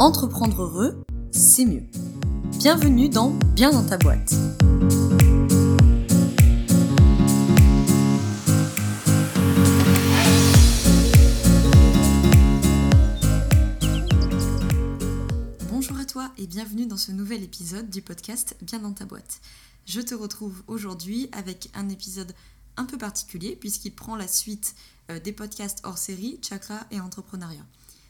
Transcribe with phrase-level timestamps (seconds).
[0.00, 1.84] Entreprendre heureux, c'est mieux.
[2.58, 4.34] Bienvenue dans Bien dans ta boîte.
[15.70, 19.40] Bonjour à toi et bienvenue dans ce nouvel épisode du podcast Bien dans ta boîte.
[19.86, 22.34] Je te retrouve aujourd'hui avec un épisode
[22.76, 24.74] un peu particulier puisqu'il prend la suite
[25.12, 27.64] euh, des podcasts hors série Chakra et entrepreneuriat.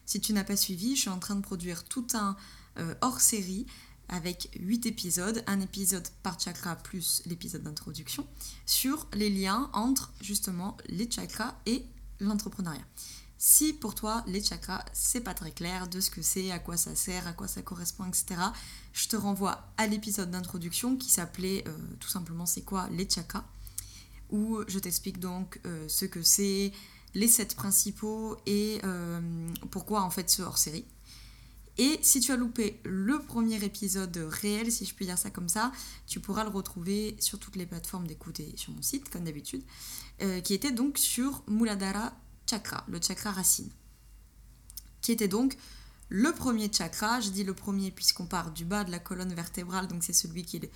[0.06, 2.36] Si tu n'as pas suivi, je suis en train de produire tout un
[2.78, 3.66] euh, hors série
[4.08, 8.26] avec 8 épisodes, un épisode par chakra plus l'épisode d'introduction,
[8.66, 11.84] sur les liens entre justement les chakras et
[12.20, 12.84] l'entrepreneuriat.
[13.38, 16.76] Si pour toi les chakras c'est pas très clair de ce que c'est, à quoi
[16.76, 18.40] ça sert, à quoi ça correspond, etc.,
[18.92, 23.44] je te renvoie à l'épisode d'introduction qui s'appelait euh, tout simplement c'est quoi les chakras,
[24.30, 26.72] où je t'explique donc euh, ce que c'est,
[27.14, 29.20] les sept principaux et euh,
[29.70, 30.84] pourquoi en fait ce hors série.
[31.76, 35.48] Et si tu as loupé le premier épisode réel, si je puis dire ça comme
[35.48, 35.72] ça,
[36.06, 39.62] tu pourras le retrouver sur toutes les plateformes d'écoute et sur mon site, comme d'habitude,
[40.22, 42.12] euh, qui était donc sur Muladhara
[42.48, 43.70] Chakra, le chakra racine,
[45.00, 45.56] qui était donc
[46.10, 47.20] le premier chakra.
[47.20, 50.44] Je dis le premier puisqu'on part du bas de la colonne vertébrale, donc c'est celui
[50.44, 50.70] qui est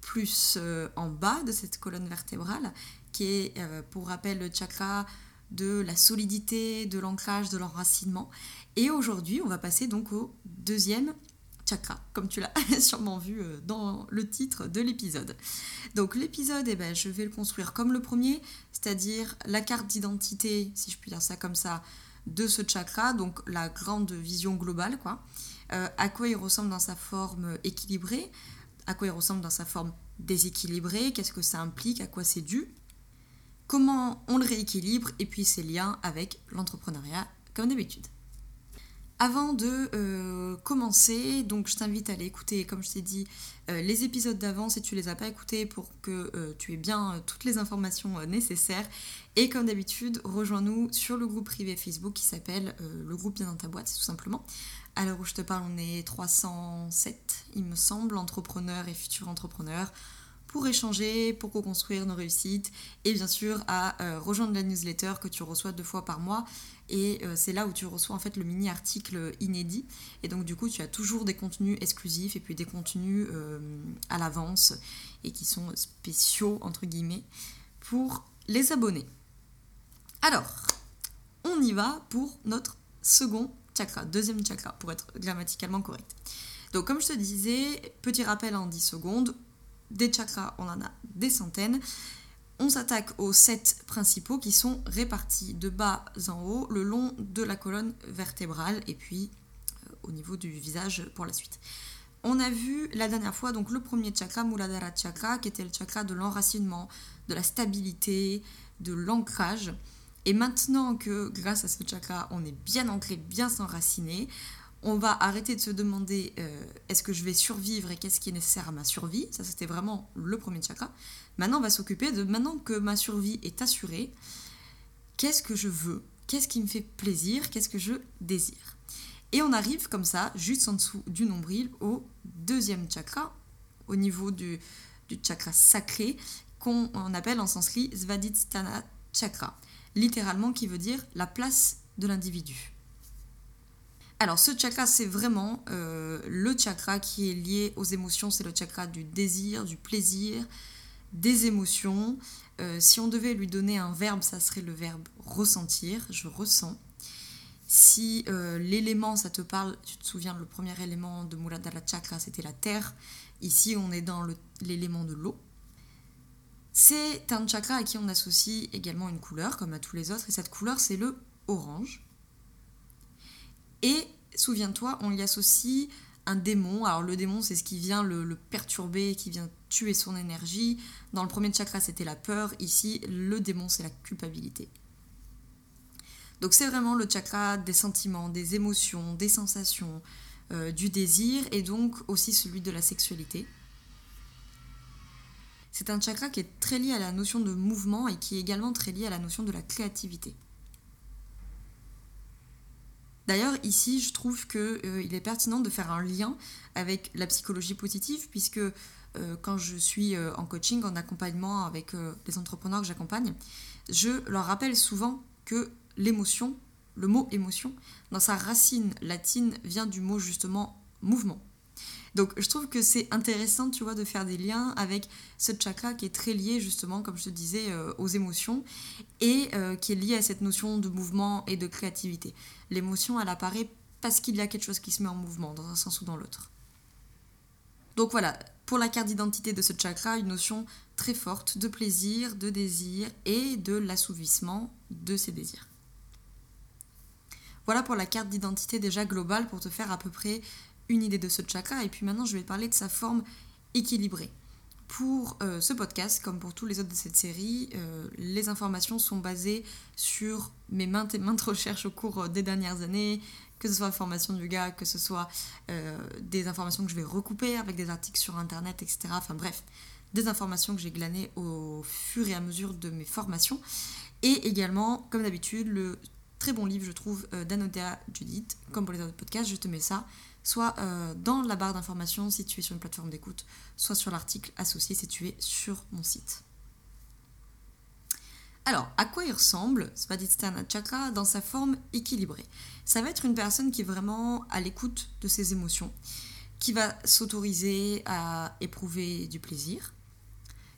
[0.00, 2.72] plus euh, en bas de cette colonne vertébrale,
[3.10, 3.54] qui est,
[3.90, 5.04] pour rappel, le chakra
[5.50, 8.30] de la solidité, de l'ancrage, de l'enracinement.
[8.76, 11.14] Et aujourd'hui, on va passer donc au deuxième
[11.68, 15.36] chakra, comme tu l'as sûrement vu euh, dans le titre de l'épisode.
[15.94, 18.40] Donc l'épisode, eh ben, je vais le construire comme le premier,
[18.72, 21.82] c'est-à-dire la carte d'identité, si je puis dire ça comme ça,
[22.26, 25.22] de ce chakra, donc la grande vision globale, quoi.
[25.72, 28.30] Euh, à quoi il ressemble dans sa forme équilibrée,
[28.86, 32.40] à quoi il ressemble dans sa forme déséquilibrée, qu'est-ce que ça implique, à quoi c'est
[32.40, 32.72] dû,
[33.68, 38.06] comment on le rééquilibre et puis ses liens avec l'entrepreneuriat comme d'habitude.
[39.20, 43.26] Avant de euh, commencer, donc je t'invite à aller écouter, comme je t'ai dit,
[43.68, 46.76] euh, les épisodes d'avant si tu les as pas écoutés pour que euh, tu aies
[46.76, 48.88] bien toutes les informations nécessaires.
[49.34, 53.56] Et comme d'habitude, rejoins-nous sur le groupe privé Facebook qui s'appelle le groupe Bien dans
[53.56, 54.44] ta boîte, tout simplement.
[54.94, 59.28] À l'heure où je te parle, on est 307, il me semble, entrepreneurs et futurs
[59.28, 59.92] entrepreneurs
[60.48, 62.72] pour échanger, pour co-construire nos réussites
[63.04, 66.44] et bien sûr à euh, rejoindre la newsletter que tu reçois deux fois par mois
[66.88, 69.86] et euh, c'est là où tu reçois en fait le mini article inédit
[70.22, 73.60] et donc du coup tu as toujours des contenus exclusifs et puis des contenus euh,
[74.08, 74.72] à l'avance
[75.22, 77.22] et qui sont spéciaux entre guillemets
[77.80, 79.06] pour les abonnés.
[80.22, 80.66] Alors,
[81.44, 86.16] on y va pour notre second chakra, deuxième chakra pour être grammaticalement correct.
[86.72, 89.34] Donc comme je te disais, petit rappel en 10 secondes,
[89.90, 91.80] des chakras, on en a des centaines.
[92.58, 97.42] On s'attaque aux sept principaux qui sont répartis de bas en haut le long de
[97.42, 99.30] la colonne vertébrale et puis
[99.86, 101.60] euh, au niveau du visage pour la suite.
[102.24, 105.70] On a vu la dernière fois donc le premier chakra, Muladhara Chakra, qui était le
[105.72, 106.88] chakra de l'enracinement,
[107.28, 108.42] de la stabilité,
[108.80, 109.72] de l'ancrage.
[110.24, 114.28] Et maintenant que grâce à ce chakra, on est bien ancré, bien s'enraciner,
[114.82, 118.30] on va arrêter de se demander euh, est-ce que je vais survivre et qu'est-ce qui
[118.30, 119.26] est nécessaire à ma survie?
[119.32, 120.92] Ça, c'était vraiment le premier chakra.
[121.36, 124.12] Maintenant, on va s'occuper de maintenant que ma survie est assurée,
[125.16, 126.02] qu'est-ce que je veux?
[126.26, 127.50] Qu'est-ce qui me fait plaisir?
[127.50, 128.76] Qu'est-ce que je désire?
[129.32, 133.34] Et on arrive comme ça, juste en dessous du nombril, au deuxième chakra,
[133.88, 134.58] au niveau du,
[135.08, 136.16] du chakra sacré,
[136.58, 139.58] qu'on appelle en sanskrit Svadhisthana chakra,
[139.94, 142.72] littéralement qui veut dire la place de l'individu.
[144.20, 148.52] Alors ce chakra, c'est vraiment euh, le chakra qui est lié aux émotions, c'est le
[148.52, 150.44] chakra du désir, du plaisir,
[151.12, 152.18] des émotions.
[152.60, 156.76] Euh, si on devait lui donner un verbe, ça serait le verbe ressentir, je ressens.
[157.68, 162.18] Si euh, l'élément, ça te parle, tu te souviens, le premier élément de Muladhara Chakra,
[162.18, 162.96] c'était la terre.
[163.40, 164.26] Ici, on est dans
[164.62, 165.38] l'élément de l'eau.
[166.72, 170.24] C'est un chakra à qui on associe également une couleur, comme à tous les autres,
[170.28, 171.16] et cette couleur, c'est le
[171.46, 172.07] orange.
[173.82, 175.88] Et souviens-toi, on y associe
[176.26, 176.84] un démon.
[176.84, 180.78] Alors le démon, c'est ce qui vient le, perturber, qui vient tuer son énergie.
[181.12, 182.52] Dans le premier chakra, c'était la peur.
[182.58, 184.68] Ici, le démon, c'est la culpabilité.
[186.40, 190.00] Donc c'est vraiment le chakra des sentiments, des émotions, des sensations,
[190.52, 193.46] euh, du désir et donc aussi celui de la sexualité.
[195.72, 198.40] C'est un chakra qui est très lié à la notion de mouvement et qui est
[198.40, 200.34] également très lié à la notion de la créativité.
[203.28, 206.34] D'ailleurs, ici, je trouve qu'il euh, est pertinent de faire un lien
[206.74, 208.72] avec la psychologie positive, puisque euh,
[209.42, 211.92] quand je suis euh, en coaching, en accompagnement avec
[212.26, 213.34] les entrepreneurs que j'accompagne,
[213.90, 216.56] je leur rappelle souvent que l'émotion,
[216.96, 217.74] le mot émotion,
[218.12, 221.38] dans sa racine latine, vient du mot justement mouvement.
[222.18, 225.94] Donc je trouve que c'est intéressant, tu vois, de faire des liens avec ce chakra
[225.94, 228.64] qui est très lié justement, comme je te disais, euh, aux émotions
[229.20, 232.34] et euh, qui est lié à cette notion de mouvement et de créativité.
[232.70, 233.70] L'émotion, elle apparaît
[234.00, 236.06] parce qu'il y a quelque chose qui se met en mouvement, dans un sens ou
[236.06, 236.50] dans l'autre.
[237.94, 238.36] Donc voilà,
[238.66, 240.66] pour la carte d'identité de ce chakra, une notion
[240.96, 245.68] très forte de plaisir, de désir et de l'assouvissement de ces désirs.
[247.68, 250.40] Voilà pour la carte d'identité déjà globale pour te faire à peu près
[250.88, 251.84] une idée de ce chakra.
[251.84, 253.22] Et puis maintenant, je vais parler de sa forme
[253.74, 254.30] équilibrée.
[254.88, 258.98] Pour euh, ce podcast, comme pour tous les autres de cette série, euh, les informations
[258.98, 259.62] sont basées
[259.96, 263.20] sur mes maintes et maintes recherches au cours euh, des dernières années,
[263.58, 265.28] que ce soit formation de yoga, que ce soit
[266.20, 269.08] des informations que je vais recouper avec des articles sur internet, etc.
[269.10, 269.64] Enfin bref,
[270.14, 273.60] des informations que j'ai glanées au fur et à mesure de mes formations.
[274.22, 275.98] Et également, comme d'habitude, le
[276.38, 279.80] très bon livre, je trouve, d'Anodea Judith, comme pour les autres podcasts, je te mets
[279.80, 280.06] ça
[280.48, 283.44] soit euh, dans la barre d'informations si tu es sur une plateforme d'écoute,
[283.76, 286.42] soit sur l'article associé si tu es sur mon site.
[288.64, 292.46] Alors, à quoi il ressemble Svadhisthana Chakra dans sa forme équilibrée?
[292.86, 295.92] Ça va être une personne qui est vraiment à l'écoute de ses émotions,
[296.58, 299.92] qui va s'autoriser à éprouver du plaisir,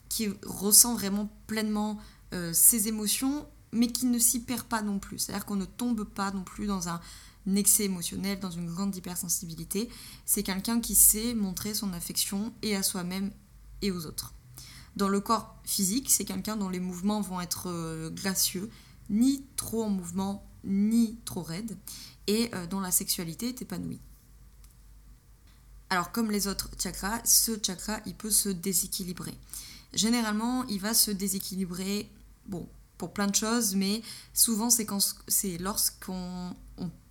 [0.09, 1.97] qui ressent vraiment pleinement
[2.33, 5.19] euh, ses émotions, mais qui ne s'y perd pas non plus.
[5.19, 6.99] C'est-à-dire qu'on ne tombe pas non plus dans un
[7.55, 9.89] excès émotionnel, dans une grande hypersensibilité.
[10.25, 13.31] C'est quelqu'un qui sait montrer son affection et à soi-même
[13.81, 14.33] et aux autres.
[14.95, 18.69] Dans le corps physique, c'est quelqu'un dont les mouvements vont être euh, gracieux,
[19.09, 21.77] ni trop en mouvement, ni trop raides,
[22.27, 23.99] et euh, dont la sexualité est épanouie.
[25.89, 29.37] Alors comme les autres chakras, ce chakra, il peut se déséquilibrer.
[29.93, 32.09] Généralement, il va se déséquilibrer,
[32.45, 32.67] bon,
[32.97, 34.01] pour plein de choses, mais
[34.33, 36.55] souvent c'est lorsqu'on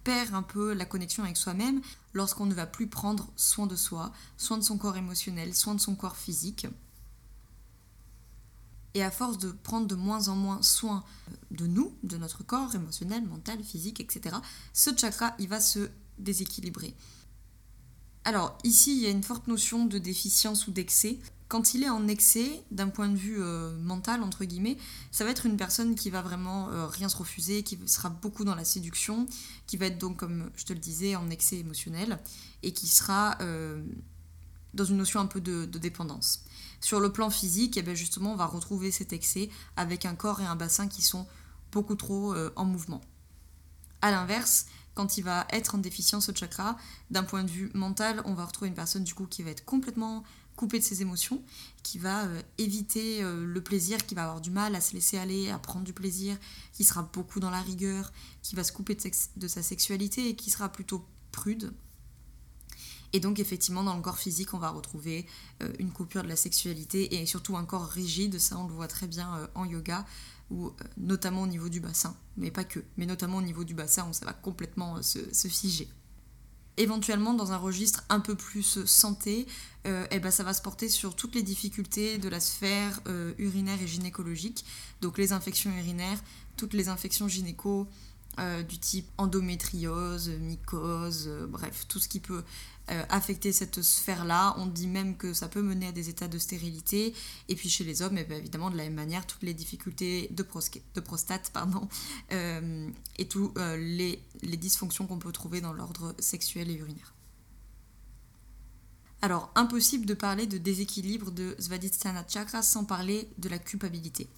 [0.05, 1.81] perd un peu la connexion avec soi-même
[2.13, 5.81] lorsqu'on ne va plus prendre soin de soi, soin de son corps émotionnel, soin de
[5.81, 6.67] son corps physique.
[8.95, 11.05] Et à force de prendre de moins en moins soin
[11.51, 14.37] de nous, de notre corps émotionnel, mental, physique, etc.,
[14.73, 16.95] ce chakra, il va se déséquilibrer.
[18.25, 21.19] Alors ici, il y a une forte notion de déficience ou d'excès.
[21.51, 24.77] Quand il est en excès, d'un point de vue euh, mental, entre guillemets,
[25.11, 28.45] ça va être une personne qui va vraiment euh, rien se refuser, qui sera beaucoup
[28.45, 29.27] dans la séduction,
[29.67, 32.21] qui va être donc, comme je te le disais, en excès émotionnel,
[32.63, 33.83] et qui sera euh,
[34.75, 36.45] dans une notion un peu de, dépendance.
[36.81, 40.41] Sur le plan physique, eh bien justement, on va retrouver cet excès avec un corps
[40.41, 41.27] et un bassin qui sont
[41.73, 43.01] beaucoup trop en mouvement.
[44.03, 46.77] A l'inverse, quand il va être en déficience au chakra,
[47.11, 49.65] d'un point de vue mental, on va retrouver une personne du coup qui va être
[49.65, 50.23] complètement
[50.61, 51.43] coupée de ses émotions,
[51.83, 55.17] qui va euh, éviter euh, le plaisir, qui va avoir du mal à se laisser
[55.17, 56.37] aller, à prendre du plaisir,
[56.75, 58.13] qui sera beaucoup dans la rigueur,
[58.43, 61.73] qui va se couper de, sa sexualité et qui sera plutôt prude.
[63.15, 65.27] Et donc effectivement dans le corps physique on va retrouver
[65.63, 68.87] euh, une coupure de la sexualité et surtout un corps rigide, ça on le voit
[68.87, 70.05] très bien en yoga,
[70.51, 74.07] ou notamment au niveau du bassin, mais pas que, mais notamment au niveau du bassin
[74.11, 75.89] où ça va complètement euh, se, figer.
[76.81, 79.47] Éventuellement, dans un registre un peu plus euh, santé,
[79.85, 83.01] eh ben, ça va se porter sur toutes les difficultés de la sphère
[83.39, 84.67] urinaire et gynécologique,
[85.01, 86.23] donc les infections urinaires,
[86.59, 87.89] toutes les infections gynéco,
[88.39, 92.43] euh, du type endométriose, mycose, euh, bref, tout ce qui peut euh,
[93.09, 94.55] affecter cette sphère-là.
[94.59, 97.15] On dit même que ça peut mener à des états de stérilité.
[97.49, 100.29] Et puis chez les hommes, eh ben, évidemment, de la même manière, toutes les difficultés
[100.33, 101.89] de, prostate pardon,
[102.31, 107.15] et toutes les, les dysfonctions qu'on peut trouver dans l'ordre sexuel et urinaire.
[109.23, 114.29] Alors, impossible de parler de déséquilibre de Svadhisthana Chakra sans parler de la culpabilité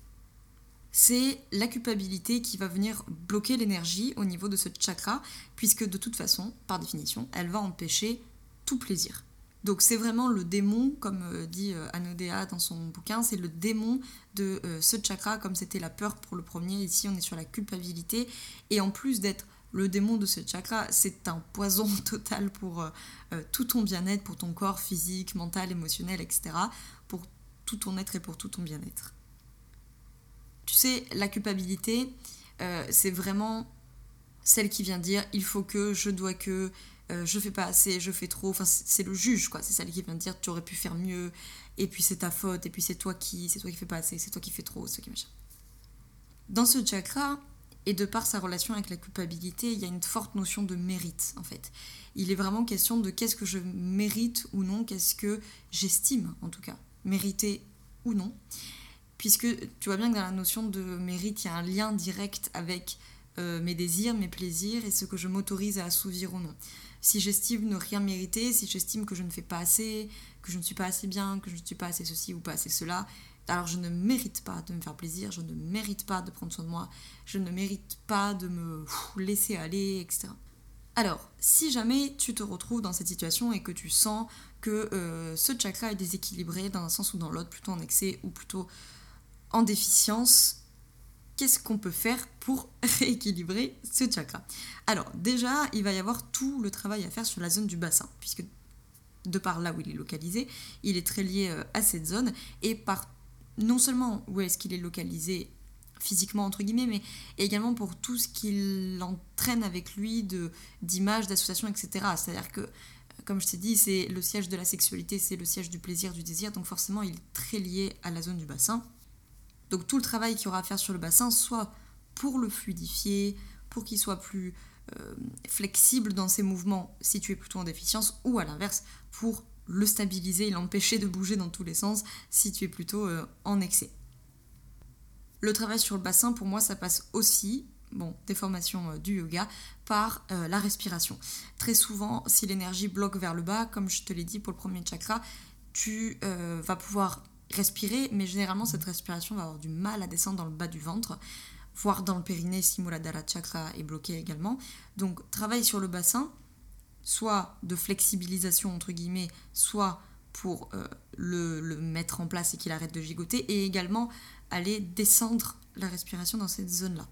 [0.93, 5.23] c'est la culpabilité qui va venir bloquer l'énergie au niveau de ce chakra,
[5.57, 8.23] puisque de toute façon, par définition, elle va empêcher
[8.64, 9.25] tout plaisir.
[9.64, 13.49] Donc c'est vraiment le démon, comme euh, dit euh, Anodea dans son bouquin, c'est le
[13.49, 14.00] démon
[14.35, 17.37] de euh, ce chakra, comme c'était la peur pour le premier, ici on est sur
[17.37, 18.28] la culpabilité,
[18.71, 22.85] et en plus d'être le démon de ce chakra, c'est un poison total pour
[23.52, 26.50] tout ton bien-être, pour ton corps physique, mental, émotionnel, etc.,
[27.09, 27.23] pour
[27.64, 29.14] tout ton être et pour tout ton bien-être.
[30.66, 32.12] Tu sais, la culpabilité,
[32.90, 33.66] c'est vraiment
[34.45, 36.71] celle qui vient dire il faut que, je dois que,
[37.11, 38.51] euh, je fais pas assez, je fais trop.
[38.51, 39.63] Enfin, c'est le juge, quoi.
[39.63, 41.33] C'est celle qui vient dire tu aurais pu faire mieux,
[41.79, 43.97] et puis c'est ta faute, et puis c'est toi qui, c'est toi qui fais pas
[43.97, 45.29] assez, c'est toi qui fais trop, c'est toi qui machin.
[46.49, 47.41] Dans ce chakra,
[47.85, 50.77] et de par sa relation avec la culpabilité, il y a une forte notion de
[50.77, 51.73] mérite, en fait.
[52.15, 55.41] Il est vraiment question de qu'est-ce que je mérite ou non, qu'est-ce que
[55.71, 57.63] j'estime, en tout cas, mériter
[58.05, 58.33] ou non
[59.23, 59.47] puisque
[59.79, 62.51] tu vois bien que dans la notion de mérite, il y a un lien direct
[62.55, 62.99] avec
[63.39, 66.53] euh, mes désirs, mes plaisirs et ce que je m'autorise à assouvir ou non.
[67.03, 70.09] Si j'estime ne rien mériter, si j'estime que je ne fais pas assez,
[70.41, 72.41] que je ne suis pas assez bien, que je ne suis pas assez ceci ou
[72.41, 73.07] pas assez cela,
[73.49, 76.53] alors je ne mérite pas de me faire plaisir, je ne mérite pas de prendre
[76.53, 76.89] soin de moi,
[77.27, 80.29] je ne mérite pas de me laisser aller, etc.
[80.95, 84.31] Alors, si jamais tu te retrouves dans cette situation et que tu sens
[84.61, 88.21] que euh, ce chakra est déséquilibré dans un sens ou dans l'autre, plutôt en excès
[88.23, 88.69] ou plutôt
[89.51, 90.62] en déficience,
[91.43, 92.69] qu'est-ce qu'on peut faire pour
[93.01, 94.47] rééquilibrer ce chakra
[94.87, 97.77] Alors déjà, il va y avoir tout le travail à faire sur la zone du
[97.77, 98.45] bassin, puisque
[99.25, 100.47] de par là où il est localisé,
[100.85, 102.33] il est très lié euh, à cette zone,
[102.63, 103.11] et par
[103.59, 105.51] non seulement où est-ce qu'il est localisé
[105.99, 107.03] physiquement entre guillemets, mais
[107.39, 110.25] également pour tout ce qu'il entraîne avec lui
[110.81, 112.07] d'images, d'associations, etc.
[112.17, 112.69] C'est-à-dire que,
[113.25, 116.13] comme je t'ai dit, c'est le siège de la sexualité, c'est le siège du plaisir,
[116.13, 118.85] du désir, donc forcément il est très lié à la zone du bassin.
[119.73, 121.73] Donc tout le travail qu'il y aura à faire sur le bassin, soit
[122.14, 123.38] pour le fluidifier,
[123.71, 124.52] pour qu'il soit plus
[125.00, 125.14] euh,
[125.49, 129.87] flexible dans ses mouvements si tu es plutôt en déficience, ou à l'inverse, pour le
[129.87, 133.62] stabiliser et l'empêcher de bouger dans tous les sens si tu es plutôt euh, en
[133.62, 133.91] excès.
[135.41, 139.21] Le travail sur le bassin, pour moi, ça passe aussi, bon, des formations euh, du
[139.21, 139.49] yoga,
[139.87, 141.19] par la respiration.
[141.59, 144.59] Très souvent, si l'énergie bloque vers le bas, comme je te l'ai dit pour le
[144.59, 145.21] premier chakra,
[145.73, 147.23] tu vas pouvoir
[147.55, 150.79] respirer, mais généralement cette respiration va avoir du mal à descendre dans le bas du
[150.79, 151.19] ventre,
[151.77, 154.59] voire dans le périnée si Muladhara Chakra est bloqué également.
[154.97, 156.31] Donc travaille sur le bassin,
[157.03, 160.01] soit de flexibilisation entre guillemets, soit
[160.33, 164.09] pour euh, le, mettre en place et qu'il arrête de gigoter, et également
[164.51, 167.07] aller descendre la respiration dans cette zone-là.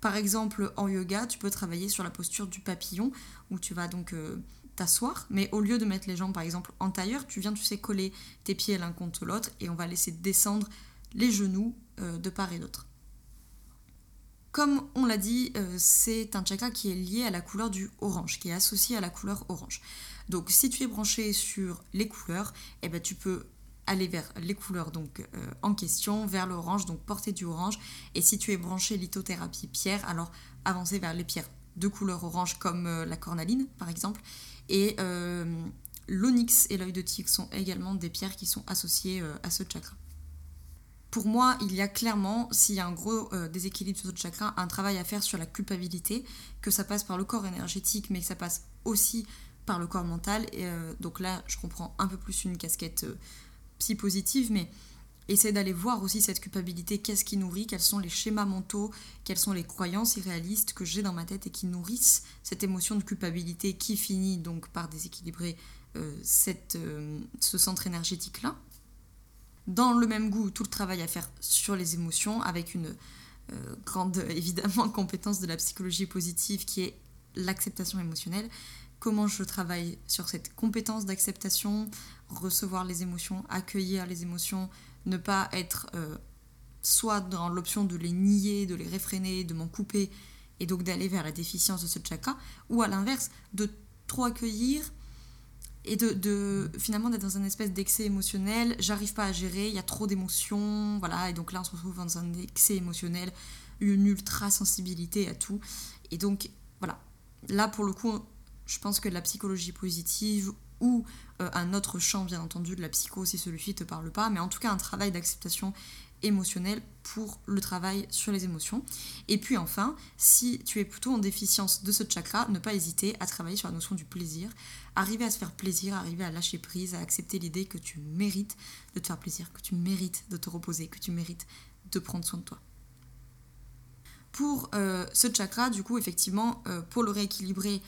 [0.00, 3.12] Par exemple, en yoga, tu peux travailler sur la posture du papillon,
[3.50, 4.42] où tu vas donc euh,
[4.76, 7.62] t'asseoir, mais au lieu de mettre les jambes par exemple en tailleur, tu viens, tu
[7.62, 8.12] sais, coller
[8.44, 10.68] tes pieds l'un contre l'autre et on va laisser descendre
[11.14, 12.86] les genoux euh, de part et d'autre.
[14.50, 17.90] Comme on l'a dit, euh, c'est un chakra qui est lié à la couleur du
[18.00, 19.80] orange, qui est associé à la couleur orange.
[20.28, 22.52] Donc si tu es branché sur les couleurs,
[22.82, 23.46] eh ben, tu peux
[23.86, 27.78] aller vers les couleurs donc euh, en question, vers l'orange, donc porter du orange.
[28.14, 30.30] Et si tu es branché lithothérapie pierre, alors
[30.64, 34.20] avancer vers les pierres de couleur orange comme la cornaline par exemple.
[34.68, 35.44] Et euh,
[36.08, 39.64] l'onyx et l'œil de tigre sont également des pierres qui sont associées euh, à ce
[39.70, 39.96] chakra.
[41.10, 44.16] Pour moi, il y a clairement, s'il y a un gros euh, déséquilibre sur ce
[44.16, 46.24] chakra, un travail à faire sur la culpabilité,
[46.62, 49.26] que ça passe par le corps énergétique, mais que ça passe aussi
[49.66, 50.46] par le corps mental.
[50.52, 50.66] Et,
[51.00, 53.06] donc là, je comprends un peu plus une casquette
[53.78, 54.70] psy positive, mais
[55.28, 58.90] essaie d'aller voir aussi cette culpabilité, qu'est-ce qui nourrit, quels sont les schémas mentaux,
[59.24, 62.96] quelles sont les croyances irréalistes que j'ai dans ma tête et qui nourrissent cette émotion
[62.96, 65.56] de culpabilité qui finit donc par déséquilibrer
[65.96, 66.16] euh,
[66.76, 68.56] euh, ce centre énergétique-là.
[69.66, 72.94] Dans le même goût, tout le travail à faire sur les émotions avec une
[73.52, 76.98] euh, grande évidemment compétence de la psychologie positive qui est
[77.36, 78.48] l'acceptation émotionnelle.
[78.98, 81.90] Comment je travaille sur cette compétence d'acceptation,
[82.28, 84.68] recevoir les émotions, accueillir les émotions,
[85.06, 86.16] ne pas être euh,
[86.82, 90.10] soit dans l'option de les nier, de les réfréner, de m'en couper,
[90.60, 92.36] et donc d'aller vers la déficience de ce chakra,
[92.68, 93.70] ou à l'inverse, de
[94.06, 94.82] trop accueillir
[95.84, 99.78] et de, finalement d'être dans un espèce d'excès émotionnel, j'arrive pas à gérer, il y
[99.78, 103.32] a trop d'émotions, voilà, et donc là on se retrouve dans un excès émotionnel,
[103.80, 105.58] une ultra sensibilité à tout,
[106.12, 107.00] et donc voilà,
[107.48, 108.20] là pour le coup,
[108.66, 110.52] je pense que la psychologie positive
[110.82, 111.06] ou
[111.40, 114.28] euh, un autre champ, bien entendu, de la psycho si celui-ci ne te parle pas,
[114.28, 115.72] mais en tout cas un travail d'acceptation
[116.22, 118.84] émotionnelle pour le travail sur les émotions.
[119.28, 123.16] Et puis enfin, si tu es plutôt en déficience de ce chakra, ne pas hésiter
[123.20, 124.50] à travailler sur la notion du plaisir,
[124.94, 128.56] arriver à se faire plaisir, arriver à lâcher prise, à accepter l'idée que tu mérites
[128.94, 131.46] de te faire plaisir, que tu mérites de te reposer, que tu mérites
[131.90, 132.60] de prendre soin de toi.
[134.32, 137.82] Pour euh, ce chakra, du coup, effectivement, euh, pour le rééquilibrer,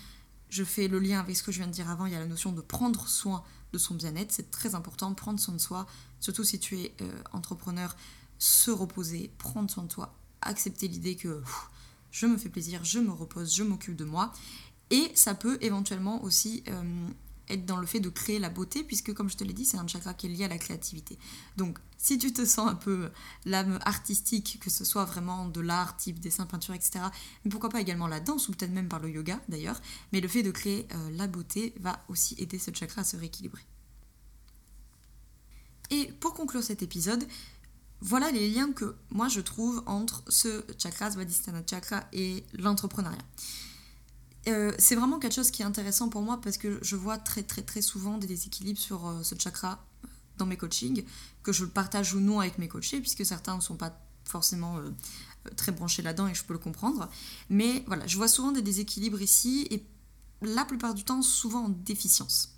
[0.49, 2.21] je fais le lien avec ce que je viens de dire avant, il y a
[2.21, 5.87] la notion de prendre soin de son bien-être, c'est très important, prendre soin de soi,
[6.21, 7.97] surtout si tu es euh, entrepreneur,
[8.39, 11.43] se reposer, prendre soin de toi, accepter l'idée que
[12.11, 14.33] je me fais plaisir, je me repose, je m'occupe de moi.
[14.91, 17.09] Et ça peut éventuellement aussi euh,
[17.49, 19.77] être dans le fait de créer la beauté, puisque comme je te l'ai dit, c'est
[19.77, 21.19] un chakra qui est lié à la créativité.
[21.57, 23.11] Donc si tu te sens un peu
[23.45, 27.01] l'âme artistique, que ce soit vraiment de l'art, type dessin, peinture, etc.,
[27.45, 29.81] mais pourquoi pas également la danse, ou peut-être même par le yoga d'ailleurs,
[30.13, 33.17] mais le fait de créer euh, la beauté va aussi aider ce chakra à se
[33.17, 33.63] rééquilibrer.
[35.91, 37.27] Et pour conclure cet épisode,
[38.01, 43.19] voilà les liens que moi je trouve entre ce chakra, Svadhisthana chakra, et l'entrepreneuriat.
[44.49, 47.43] Euh, c'est vraiment quelque chose qui est intéressant pour moi parce que je vois très
[47.43, 49.85] très très souvent des déséquilibres sur euh, ce chakra
[50.37, 51.05] dans mes coachings,
[51.43, 54.81] que je partage ou non avec mes coachés, puisque certains ne sont pas forcément
[55.57, 57.09] très branchée là-dedans et je peux le comprendre.
[57.51, 59.87] Mais voilà, je vois souvent des déséquilibres ici et
[60.43, 62.55] la plupart du temps souvent en déficience.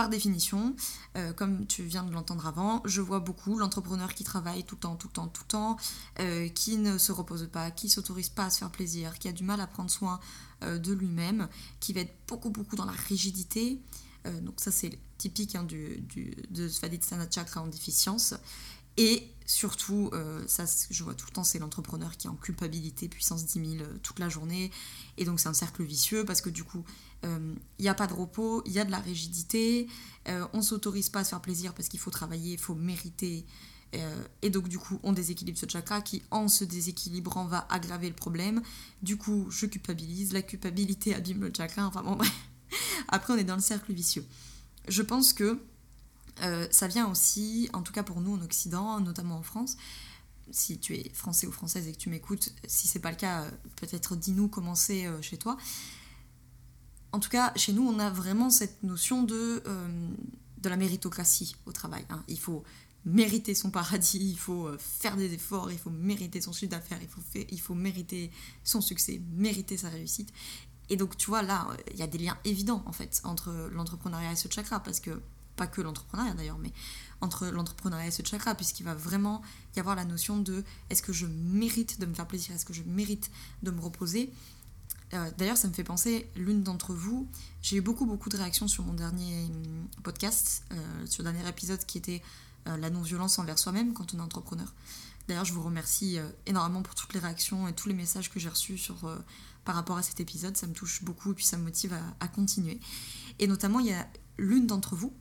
[0.00, 0.74] Par définition,
[1.18, 4.80] euh, comme tu viens de l'entendre avant, je vois beaucoup l'entrepreneur qui travaille tout le
[4.80, 5.76] temps, tout le temps, tout le temps,
[6.20, 9.32] euh, qui ne se repose pas, qui s'autorise pas à se faire plaisir, qui a
[9.32, 10.18] du mal à prendre soin
[10.62, 11.48] euh, de lui-même,
[11.80, 13.78] qui va être beaucoup, beaucoup dans la rigidité.
[14.40, 18.32] donc ça, c'est typique hein, du, du, de Svadhisthana Chakra en déficience.
[18.96, 20.10] Et surtout,
[20.46, 23.84] ça je vois tout le temps, c'est l'entrepreneur qui est en culpabilité, puissance 10 000
[24.02, 24.70] toute la journée.
[25.16, 26.84] Et donc c'est un cercle vicieux parce que du coup,
[27.22, 29.88] il euh, n'y a pas de repos, il y a de la rigidité,
[30.28, 33.44] euh, on s'autorise pas à se faire plaisir parce qu'il faut travailler, il faut mériter.
[33.94, 38.08] Euh, et donc du coup, on déséquilibre ce chakra qui, en se déséquilibrant, va aggraver
[38.08, 38.62] le problème.
[39.02, 42.32] Du coup, je culpabilise, la culpabilité abîme le chakra, enfin bon bref.
[43.08, 44.24] Après, on est dans le cercle vicieux.
[44.88, 45.60] Je pense que
[46.70, 49.76] ça vient aussi, en tout cas pour nous en Occident, notamment en France,
[50.50, 53.46] si tu es français ou française et que tu m'écoutes, si c'est pas le cas,
[53.76, 55.56] peut-être dis-nous comment c'est chez toi
[57.12, 60.08] en tout cas, chez nous, on a vraiment cette notion de, euh,
[60.58, 62.04] de la méritocratie au travail.
[62.10, 62.22] Hein.
[62.28, 62.62] Il faut
[63.04, 66.98] mériter son paradis, il faut euh, faire des efforts, il faut mériter son chiffre d'affaires,
[67.00, 68.30] il faut, il faut mériter
[68.62, 70.32] son succès, mériter sa réussite.
[70.88, 74.32] Et donc, tu vois, là, il y a des liens évidents, en fait, entre l'entrepreneuriat
[74.32, 75.20] et ce chakra, parce que,
[75.60, 76.72] pas que l'entrepreneuriat d'ailleurs, mais
[77.20, 79.42] entre l'entrepreneuriat et ce chakra, puisqu'il va vraiment
[79.76, 82.72] y avoir la notion de est-ce que je mérite de me faire plaisir, est-ce que
[82.72, 83.30] je mérite
[83.62, 84.32] de me reposer
[85.12, 87.28] euh, d'ailleurs, ça me fait penser, l'une d'entre vous,
[87.62, 91.48] j'ai eu beaucoup, beaucoup de réactions sur mon dernier hum, podcast, euh, sur le dernier
[91.48, 92.22] épisode qui était
[92.68, 94.72] euh, la non-violence envers soi-même quand on est entrepreneur.
[95.26, 98.48] D'ailleurs, je vous remercie énormément pour toutes les réactions et tous les messages que j'ai
[98.48, 98.96] reçus sur,
[99.64, 100.56] par rapport à cet épisode.
[100.56, 102.80] Ça me touche beaucoup et puis ça me motive à, continuer.
[103.38, 105.12] Et notamment, il y a l'une d'entre vous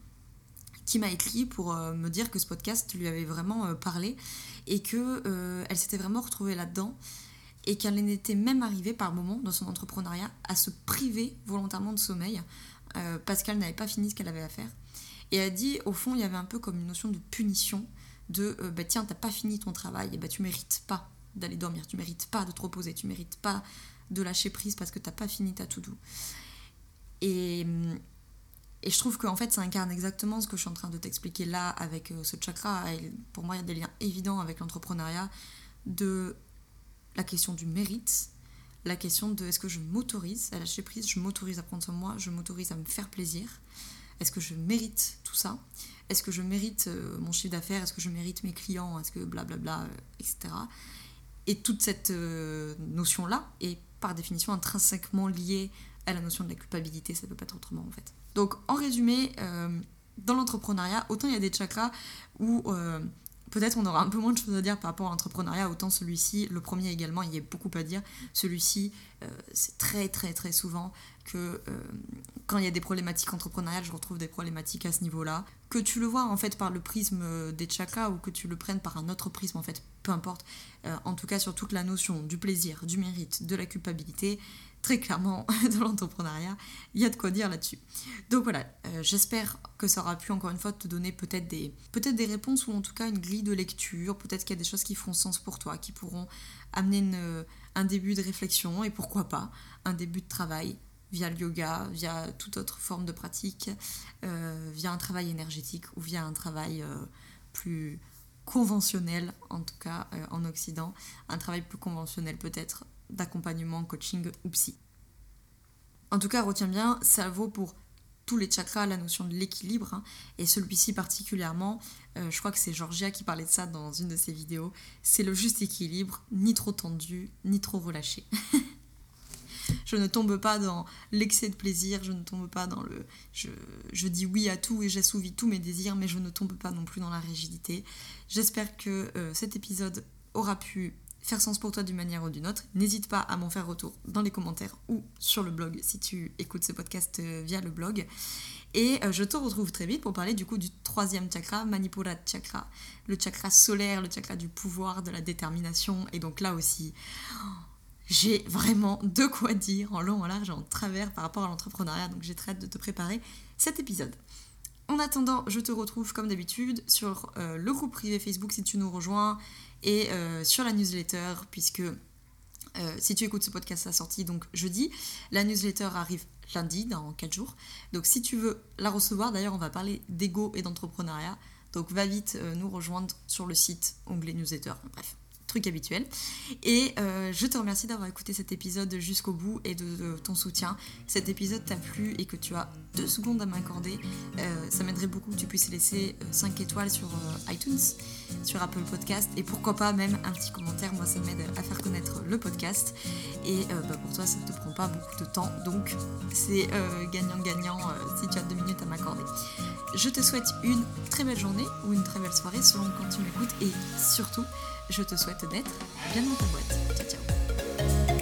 [0.89, 4.17] qui m'a écrit pour me dire que ce podcast lui avait vraiment parlé
[4.67, 5.21] et qu'elle
[5.69, 6.95] elle s'était vraiment retrouvée là-dedans
[7.65, 11.93] et qu'elle en était même arrivée par moments dans son entrepreneuriat à se priver volontairement
[11.93, 12.41] de sommeil
[12.95, 14.69] euh, parce qu'elle n'avait pas fini ce qu'elle avait à faire.
[15.31, 17.85] Et elle dit, au fond, il y avait un peu comme une notion de punition,
[18.29, 21.57] de euh, bah, tiens, t'as pas fini ton travail, et bah tu mérites pas d'aller
[21.57, 23.63] dormir, tu mérites pas de te reposer, tu mérites pas
[24.09, 25.95] de lâcher prise parce que t'as pas fini ta to-do.
[27.21, 27.67] Et,
[28.81, 30.97] et je trouve qu'en fait, ça incarne exactement ce que je suis en train de
[30.97, 32.85] t'expliquer là avec euh, ce chakra.
[33.33, 35.29] Pour moi, il y a des liens évidents avec l'entrepreneuriat
[35.85, 36.35] de
[37.15, 38.29] la question du mérite,
[38.85, 41.93] la question de est-ce que je m'autorise à lâcher prise, je m'autorise à prendre soin
[41.93, 43.49] de moi, je m'autorise à me faire plaisir,
[44.21, 45.59] est-ce que je mérite tout ça,
[46.07, 49.11] est-ce que je mérite euh, mon chiffre d'affaires, est-ce que je mérite mes clients, est-ce
[49.11, 49.87] que blablabla, euh,
[50.19, 50.53] etc.
[51.47, 55.71] Et toute cette notion-là est par définition intrinsèquement liée
[56.05, 58.13] à la notion de la culpabilité, ça ne peut pas être autrement en fait.
[58.39, 59.33] Donc en résumé,
[60.17, 61.91] dans l'entrepreneuriat, autant il y a des chakras
[62.39, 62.63] où
[63.51, 65.89] Peut-être on aura un peu moins de choses à dire par rapport à l'entrepreneuriat, autant
[65.89, 68.01] celui-ci, le premier également, il y a beaucoup à dire.
[68.33, 70.93] Celui-ci, euh, c'est très très très souvent
[71.25, 71.79] que euh,
[72.45, 75.45] quand il y a des problématiques entrepreneuriales, je retrouve des problématiques à ce niveau-là.
[75.69, 78.47] Que tu le vois en fait par le prisme euh, des chakras ou que tu
[78.47, 80.45] le prennes par un autre prisme, en fait, peu importe.
[81.05, 84.39] en tout cas sur toute la notion du plaisir, du mérite, de la culpabilité,
[84.81, 86.57] très clairement dans l'entrepreneuriat,
[86.93, 87.79] il y a de quoi dire là-dessus.
[88.29, 91.73] Donc voilà, euh, j'espère que ça aura pu encore une fois te donner peut-être des,
[91.91, 94.61] peut des réponses ou en tout cas une grille de lecture, peut-être qu'il y a
[94.61, 96.27] des choses qui feront sens pour toi, qui pourront
[96.73, 97.03] amener
[97.75, 99.51] un début de réflexion et pourquoi pas
[99.85, 100.77] un début de travail
[101.11, 103.71] via le yoga, via toute autre forme de pratique,
[104.23, 107.05] euh, via un travail énergétique ou via un travail euh,
[107.53, 107.99] plus
[108.45, 110.95] conventionnel, en tout cas en Occident,
[111.27, 114.77] un travail plus conventionnel peut-être d'accompagnement, coaching ou psy.
[116.11, 117.75] En tout cas, retiens bien, ça vaut pour
[118.29, 120.03] tous les chakras, la notion de l'équilibre, hein,
[120.37, 121.79] et celui-ci particulièrement,
[122.15, 124.71] euh, je crois que c'est Georgia qui parlait de ça dans une de ses vidéos,
[125.01, 128.23] c'est le juste équilibre, ni trop tendu, ni trop relâché.
[129.85, 133.07] je ne tombe pas dans l'excès de plaisir, je ne tombe pas dans le...
[133.33, 136.69] Je, dis oui à tout et j'assouvis tous mes désirs, mais je ne tombe pas
[136.69, 137.83] non plus dans la rigidité.
[138.27, 142.47] J'espère que euh, cet épisode aura pu faire sens pour toi d'une manière ou d'une
[142.47, 145.99] autre, n'hésite pas à m'en faire retour dans les commentaires ou sur le blog si
[145.99, 148.07] tu écoutes ce podcast euh, via le blog.
[148.73, 152.13] Et euh, je te retrouve très vite pour parler du coup du troisième chakra, Manipura
[152.25, 152.67] Chakra,
[153.07, 156.05] le chakra solaire, le chakra du pouvoir, de la détermination.
[156.13, 156.93] Et donc là aussi,
[158.07, 162.07] j'ai vraiment de quoi dire en long, en large, en travers par rapport à l'entrepreneuriat.
[162.09, 163.21] Donc j'ai très hâte de te préparer
[163.57, 164.15] cet épisode.
[164.89, 168.79] En attendant, je te retrouve comme d'habitude sur euh, le groupe privé Facebook si tu
[168.79, 169.37] nous rejoins
[169.83, 174.45] et euh, sur la newsletter, puisque euh, si tu écoutes ce podcast à sortie, donc
[174.51, 174.89] jeudi,
[175.31, 176.25] la newsletter arrive
[176.55, 177.55] lundi, dans 4 jours.
[177.93, 181.37] Donc si tu veux la recevoir, d'ailleurs on va parler d'ego et d'entrepreneuriat,
[181.71, 185.15] donc va vite nous rejoindre sur le site, onglet newsletter, bref.
[185.49, 186.05] Truc habituel.
[186.63, 190.77] Et euh, je te remercie d'avoir écouté cet épisode jusqu'au bout et de, ton soutien.
[191.07, 193.99] Cet épisode t'a plu et que tu as deux secondes à m'accorder,
[194.37, 197.09] euh, ça m'aiderait beaucoup que tu puisses laisser 5 étoiles sur
[197.49, 197.79] iTunes,
[198.43, 200.93] sur Apple Podcast et pourquoi pas même un petit commentaire.
[200.93, 202.95] Moi, ça m'aide à faire connaître le podcast.
[203.45, 205.49] Et bah, pour toi, ça ne te prend pas beaucoup de temps.
[205.65, 205.95] Donc,
[206.33, 206.69] c'est
[207.11, 207.79] gagnant-gagnant
[208.21, 209.23] si tu as deux minutes à m'accorder.
[209.95, 213.21] Je te souhaite une très belle journée ou une très belle soirée selon quand tu
[213.21, 214.45] m'écoutes et surtout,
[214.89, 215.71] je te souhaite d'être
[216.13, 216.97] bien dans ta boîte.
[216.97, 218.18] Ciao ciao